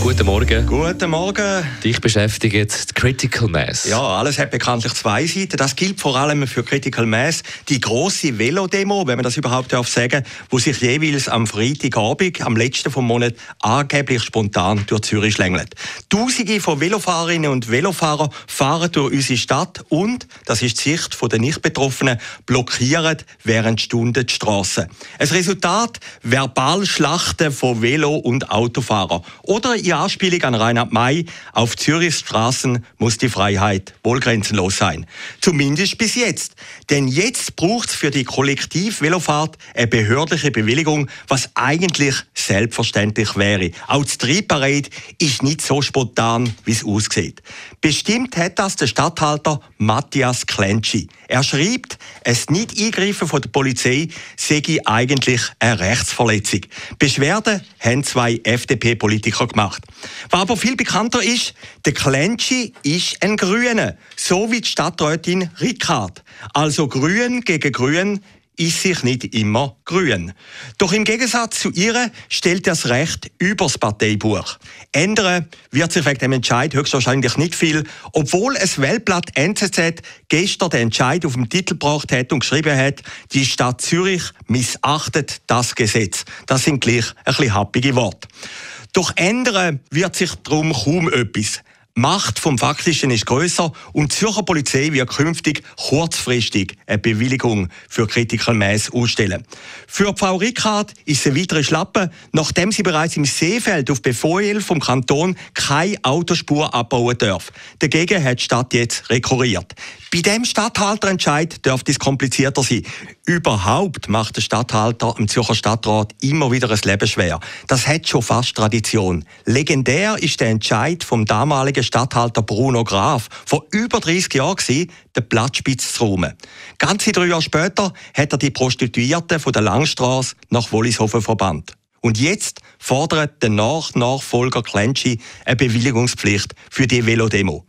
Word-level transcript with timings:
Guten 0.00 0.26
Morgen. 0.26 0.64
Guten 0.64 1.10
Morgen. 1.10 1.66
Dich 1.82 2.00
beschäftigt 2.00 2.90
die 2.90 2.94
Critical 2.94 3.48
Mass. 3.48 3.84
Ja, 3.84 4.00
alles 4.00 4.38
hat 4.38 4.50
bekanntlich 4.52 4.94
zwei 4.94 5.26
Seiten. 5.26 5.56
Das 5.56 5.74
gilt 5.74 6.00
vor 6.00 6.16
allem 6.16 6.46
für 6.46 6.62
Critical 6.62 7.04
Mass, 7.04 7.42
die 7.68 7.80
große 7.80 8.38
Velodemo, 8.38 9.06
wenn 9.06 9.16
man 9.16 9.24
das 9.24 9.36
überhaupt 9.36 9.72
darf 9.72 9.88
sagen, 9.88 10.22
wo 10.50 10.58
sich 10.58 10.80
jeweils 10.80 11.28
am 11.28 11.46
Freitagabend, 11.46 12.40
am 12.42 12.56
letzten 12.56 12.92
vom 12.92 13.06
Monat, 13.06 13.34
angeblich 13.60 14.22
spontan 14.22 14.84
durch 14.86 15.02
Zürich 15.02 15.34
schlängelt. 15.34 15.74
Tausende 16.08 16.60
von 16.60 16.80
Velofahrerinnen 16.80 17.50
und 17.50 17.68
Velofahrern 17.68 18.30
fahren 18.46 18.92
durch 18.92 19.12
unsere 19.12 19.38
Stadt 19.38 19.84
und, 19.88 20.28
das 20.46 20.62
ist 20.62 20.84
die 20.84 20.90
Sicht 20.90 21.18
der 21.20 21.38
Nicht-Betroffenen, 21.40 22.18
blockieren 22.46 23.18
während 23.42 23.80
Stunden 23.80 24.24
die 24.24 24.32
Strassen. 24.32 24.86
Ein 25.18 25.28
Resultat, 25.28 25.98
Verbalschlachten 26.22 27.50
von 27.50 27.82
Velo- 27.82 28.16
und 28.16 28.50
Autofahrern. 28.50 29.22
Oder 29.42 29.76
in 29.88 29.94
Anspielung 29.94 30.42
an 30.42 30.54
Reinhard 30.54 30.92
May, 30.92 31.24
auf 31.52 31.76
Zürichs 31.76 32.20
Straßen 32.20 32.84
muss 32.98 33.18
die 33.18 33.28
Freiheit 33.28 33.94
wohl 34.02 34.20
grenzenlos 34.20 34.78
sein. 34.78 35.06
Zumindest 35.40 35.98
bis 35.98 36.14
jetzt. 36.14 36.54
Denn 36.90 37.08
jetzt 37.08 37.56
braucht 37.56 37.88
es 37.88 37.94
für 37.94 38.10
die 38.10 38.24
Kollektiv-Velofahrt 38.24 39.56
eine 39.74 39.86
behördliche 39.86 40.50
Bewilligung, 40.50 41.08
was 41.26 41.50
eigentlich 41.54 42.14
selbstverständlich 42.34 43.36
wäre. 43.36 43.70
Auch 43.86 44.04
die 44.04 44.10
Streetparade 44.10 44.88
ist 45.18 45.42
nicht 45.42 45.62
so 45.62 45.82
spontan, 45.82 46.52
wie 46.64 46.72
es 46.72 46.84
aussieht. 46.84 47.42
Bestimmt 47.80 48.36
hat 48.36 48.58
das 48.58 48.76
der 48.76 48.86
Stadthalter 48.86 49.60
Matthias 49.78 50.46
Klenschi. 50.46 51.08
Er 51.28 51.42
schreibt, 51.42 51.98
es 52.24 52.48
nicht 52.48 52.78
eingreifen 52.80 53.28
von 53.28 53.40
der 53.40 53.50
Polizei 53.50 54.08
sei 54.36 54.62
eigentlich 54.84 55.42
eine 55.58 55.78
Rechtsverletzung. 55.78 56.60
Beschwerden 56.98 57.60
haben 57.80 58.02
zwei 58.02 58.40
FDP-Politiker 58.42 59.46
gemacht. 59.46 59.77
Was 60.30 60.40
aber 60.40 60.56
viel 60.56 60.76
bekannter 60.76 61.22
ist, 61.22 61.54
der 61.84 61.94
Klenschi 61.94 62.74
ist 62.82 63.22
ein 63.22 63.36
Grüner, 63.36 63.96
so 64.16 64.50
wie 64.50 64.60
die 64.60 64.68
Stadträtin 64.68 65.50
Rickard. 65.60 66.22
Also 66.52 66.88
Grün 66.88 67.40
gegen 67.42 67.72
Grün 67.72 68.20
ist 68.58 68.82
sich 68.82 69.04
nicht 69.04 69.36
immer 69.36 69.76
grün. 69.84 70.32
Doch 70.78 70.92
im 70.92 71.04
Gegensatz 71.04 71.60
zu 71.60 71.70
ihr 71.70 72.10
stellt 72.28 72.66
das 72.66 72.88
Recht 72.88 73.30
übers 73.38 73.78
Parteibuch. 73.78 74.58
Ändern 74.90 75.48
wird 75.70 75.92
sich 75.92 76.04
wegen 76.04 76.18
dem 76.18 76.32
Entscheid 76.32 76.74
höchstwahrscheinlich 76.74 77.36
nicht 77.36 77.54
viel, 77.54 77.84
obwohl 78.12 78.56
es 78.56 78.80
Weltblatt 78.80 79.36
NZZ 79.36 80.02
gestern 80.28 80.70
den 80.70 80.80
Entscheid 80.82 81.24
auf 81.24 81.34
dem 81.34 81.48
Titel 81.48 81.74
gebracht 81.74 82.10
hat 82.10 82.32
und 82.32 82.40
geschrieben 82.40 82.76
hat, 82.76 83.02
die 83.32 83.46
Stadt 83.46 83.80
Zürich 83.80 84.24
missachtet 84.48 85.40
das 85.46 85.76
Gesetz. 85.76 86.24
Das 86.46 86.64
sind 86.64 86.80
gleich 86.80 87.12
ein 87.24 87.34
bisschen 87.36 87.54
happige 87.54 87.94
Worte. 87.94 88.26
Doch 88.92 89.12
ändern 89.16 89.80
wird 89.90 90.16
sich 90.16 90.34
darum 90.36 90.72
kaum 90.72 91.12
etwas. 91.12 91.60
Macht 91.98 92.38
vom 92.38 92.58
Faktischen 92.58 93.10
ist 93.10 93.26
größer 93.26 93.72
und 93.92 94.12
die 94.12 94.16
Zürcher 94.16 94.44
Polizei 94.44 94.92
wird 94.92 95.10
künftig 95.10 95.64
kurzfristig 95.76 96.76
eine 96.86 96.98
Bewilligung 96.98 97.70
für 97.88 98.06
Critical 98.06 98.54
Mass 98.54 98.88
ausstellen. 98.92 99.42
Für 99.88 100.14
Frau 100.16 100.36
Rickard 100.36 100.94
ist 101.06 101.26
eine 101.26 101.40
weitere 101.40 101.64
Schlappe, 101.64 102.12
nachdem 102.30 102.70
sie 102.70 102.84
bereits 102.84 103.16
im 103.16 103.24
Seefeld 103.24 103.90
auf 103.90 104.00
Befehl 104.00 104.60
vom 104.60 104.78
Kanton 104.78 105.36
keine 105.54 105.96
Autospur 106.04 106.72
abbauen 106.72 107.18
darf. 107.18 107.50
Dagegen 107.80 108.22
hat 108.22 108.38
die 108.38 108.44
Stadt 108.44 108.74
jetzt 108.74 109.10
rekurriert. 109.10 109.74
Bei 110.10 110.22
dem 110.22 110.46
Stadthalterentscheid 110.46 111.66
dürfte 111.66 111.90
es 111.90 111.98
komplizierter 111.98 112.62
sein. 112.62 112.82
Überhaupt 113.26 114.08
macht 114.08 114.36
der 114.36 114.40
Stadthalter 114.40 115.14
im 115.18 115.28
Zürcher 115.28 115.54
Stadtrat 115.54 116.14
immer 116.22 116.50
wieder 116.50 116.70
ein 116.70 116.80
Leben 116.82 117.06
schwer. 117.06 117.40
Das 117.66 117.86
hat 117.86 118.08
schon 118.08 118.22
fast 118.22 118.56
Tradition. 118.56 119.26
Legendär 119.44 120.16
ist 120.18 120.40
der 120.40 120.48
Entscheid 120.48 121.04
vom 121.04 121.26
damaligen 121.26 121.84
Stadthalter 121.84 122.40
Bruno 122.40 122.84
Graf 122.84 123.28
vor 123.44 123.66
über 123.70 124.00
30 124.00 124.32
Jahren 124.32 124.56
den 125.14 125.28
Platzspitz 125.28 125.92
zu 125.92 126.04
räumen. 126.04 126.32
Ganze 126.78 127.12
drei 127.12 127.26
Jahre 127.26 127.42
später 127.42 127.92
hat 128.14 128.32
er 128.32 128.38
die 128.38 128.50
Prostituierten 128.50 129.38
von 129.38 129.52
der 129.52 129.60
Langstrasse 129.60 130.36
nach 130.48 130.72
Wollishofen 130.72 131.20
verbannt. 131.20 131.74
Und 132.00 132.18
jetzt 132.18 132.60
fordert 132.78 133.42
der 133.42 133.50
Nach-Nachfolger 133.50 134.62
Clenchi 134.62 135.20
eine 135.44 135.56
Bewilligungspflicht 135.56 136.54
für 136.70 136.86
die 136.86 137.04
Velodemo. 137.04 137.66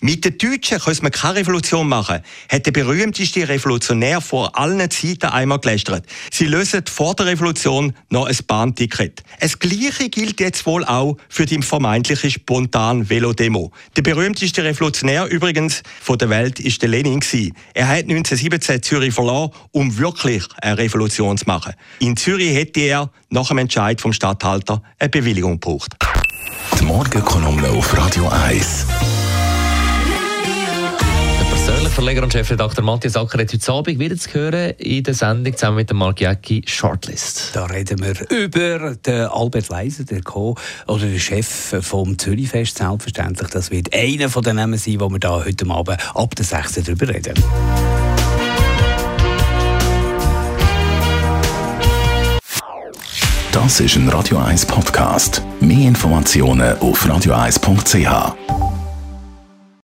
Mit 0.00 0.24
den 0.24 0.38
Deutschen 0.38 0.78
können 0.78 1.02
wir 1.02 1.10
keine 1.10 1.40
Revolution 1.40 1.88
machen, 1.88 2.20
hat 2.48 2.66
der 2.66 2.70
berühmteste 2.70 3.48
Revolutionär 3.48 4.20
vor 4.20 4.56
allen 4.56 4.88
Zeiten 4.90 5.26
einmal 5.26 5.58
gelästert. 5.58 6.06
Sie 6.30 6.44
lösen 6.44 6.84
vor 6.88 7.16
der 7.16 7.26
Revolution 7.26 7.92
noch 8.08 8.26
ein 8.26 8.36
Bahnticket. 8.46 9.24
Das 9.40 9.58
Gleiche 9.58 10.08
gilt 10.08 10.38
jetzt 10.38 10.66
wohl 10.66 10.84
auch 10.84 11.16
für 11.28 11.46
die 11.46 11.60
vermeintliche 11.62 12.30
spontan 12.30 13.10
Velodemo. 13.10 13.72
Der 13.96 14.02
berühmteste 14.02 14.62
Revolutionär 14.62 15.26
übrigens 15.26 15.82
von 16.00 16.16
der 16.16 16.30
Welt 16.30 16.60
ist 16.60 16.80
der 16.82 16.90
Lenin 16.90 17.20
Er 17.74 17.88
hat 17.88 18.04
1917 18.04 18.82
Zürich 18.82 19.14
verloren, 19.14 19.50
um 19.72 19.98
wirklich 19.98 20.44
eine 20.62 20.78
Revolution 20.78 21.36
zu 21.36 21.46
machen. 21.46 21.74
In 21.98 22.16
Zürich 22.16 22.54
hätte 22.54 22.80
er 22.80 23.10
nach 23.30 23.48
dem 23.48 23.58
Entscheid 23.58 24.00
vom 24.00 24.12
Stadthalter 24.12 24.80
eine 24.98 25.08
Bewilligung 25.08 25.58
gebraucht. 25.58 25.96
Die 26.78 26.84
Morgenkolumne 26.84 27.68
auf 27.70 27.96
Radio 27.96 28.28
1. 28.28 28.86
Verleger 31.98 32.22
und 32.22 32.32
Chefredakteur 32.32 32.84
Matthias 32.84 33.16
Acker 33.16 33.40
hat 33.40 33.52
heute 33.52 33.72
Abend 33.72 33.98
wieder 33.98 34.16
zu 34.16 34.32
hören 34.32 34.70
in 34.78 35.02
der 35.02 35.14
Sendung 35.14 35.52
zusammen 35.54 35.78
mit 35.78 35.90
dem 35.90 35.96
Mark 35.96 36.20
Jäcki 36.20 36.62
Shortlist. 36.64 37.50
Da 37.54 37.64
reden 37.64 37.98
wir 37.98 38.14
über 38.30 38.94
den 38.94 39.22
Albert 39.22 39.68
Leiser, 39.68 40.04
der 40.04 40.22
Co. 40.22 40.54
oder 40.86 41.06
der 41.06 41.18
Chef 41.18 41.74
vom 41.80 42.16
Zürichfest 42.16 42.78
selbstverständlich. 42.78 43.50
Das 43.50 43.72
wird 43.72 43.92
einer 43.92 44.28
von 44.28 44.44
den 44.44 44.54
Namen 44.54 44.78
sein, 44.78 45.00
wo 45.00 45.10
wir 45.10 45.18
da 45.18 45.44
heute 45.44 45.68
Abend 45.68 45.98
ab 46.14 46.36
der 46.36 46.44
6. 46.44 46.74
darüber 46.84 47.08
reden. 47.08 47.34
Das 53.50 53.80
ist 53.80 53.96
ein 53.96 54.08
Radio 54.08 54.38
1 54.38 54.66
Podcast. 54.66 55.42
Mehr 55.58 55.88
Informationen 55.88 56.78
auf 56.78 57.04
radio1.ch. 57.04 58.57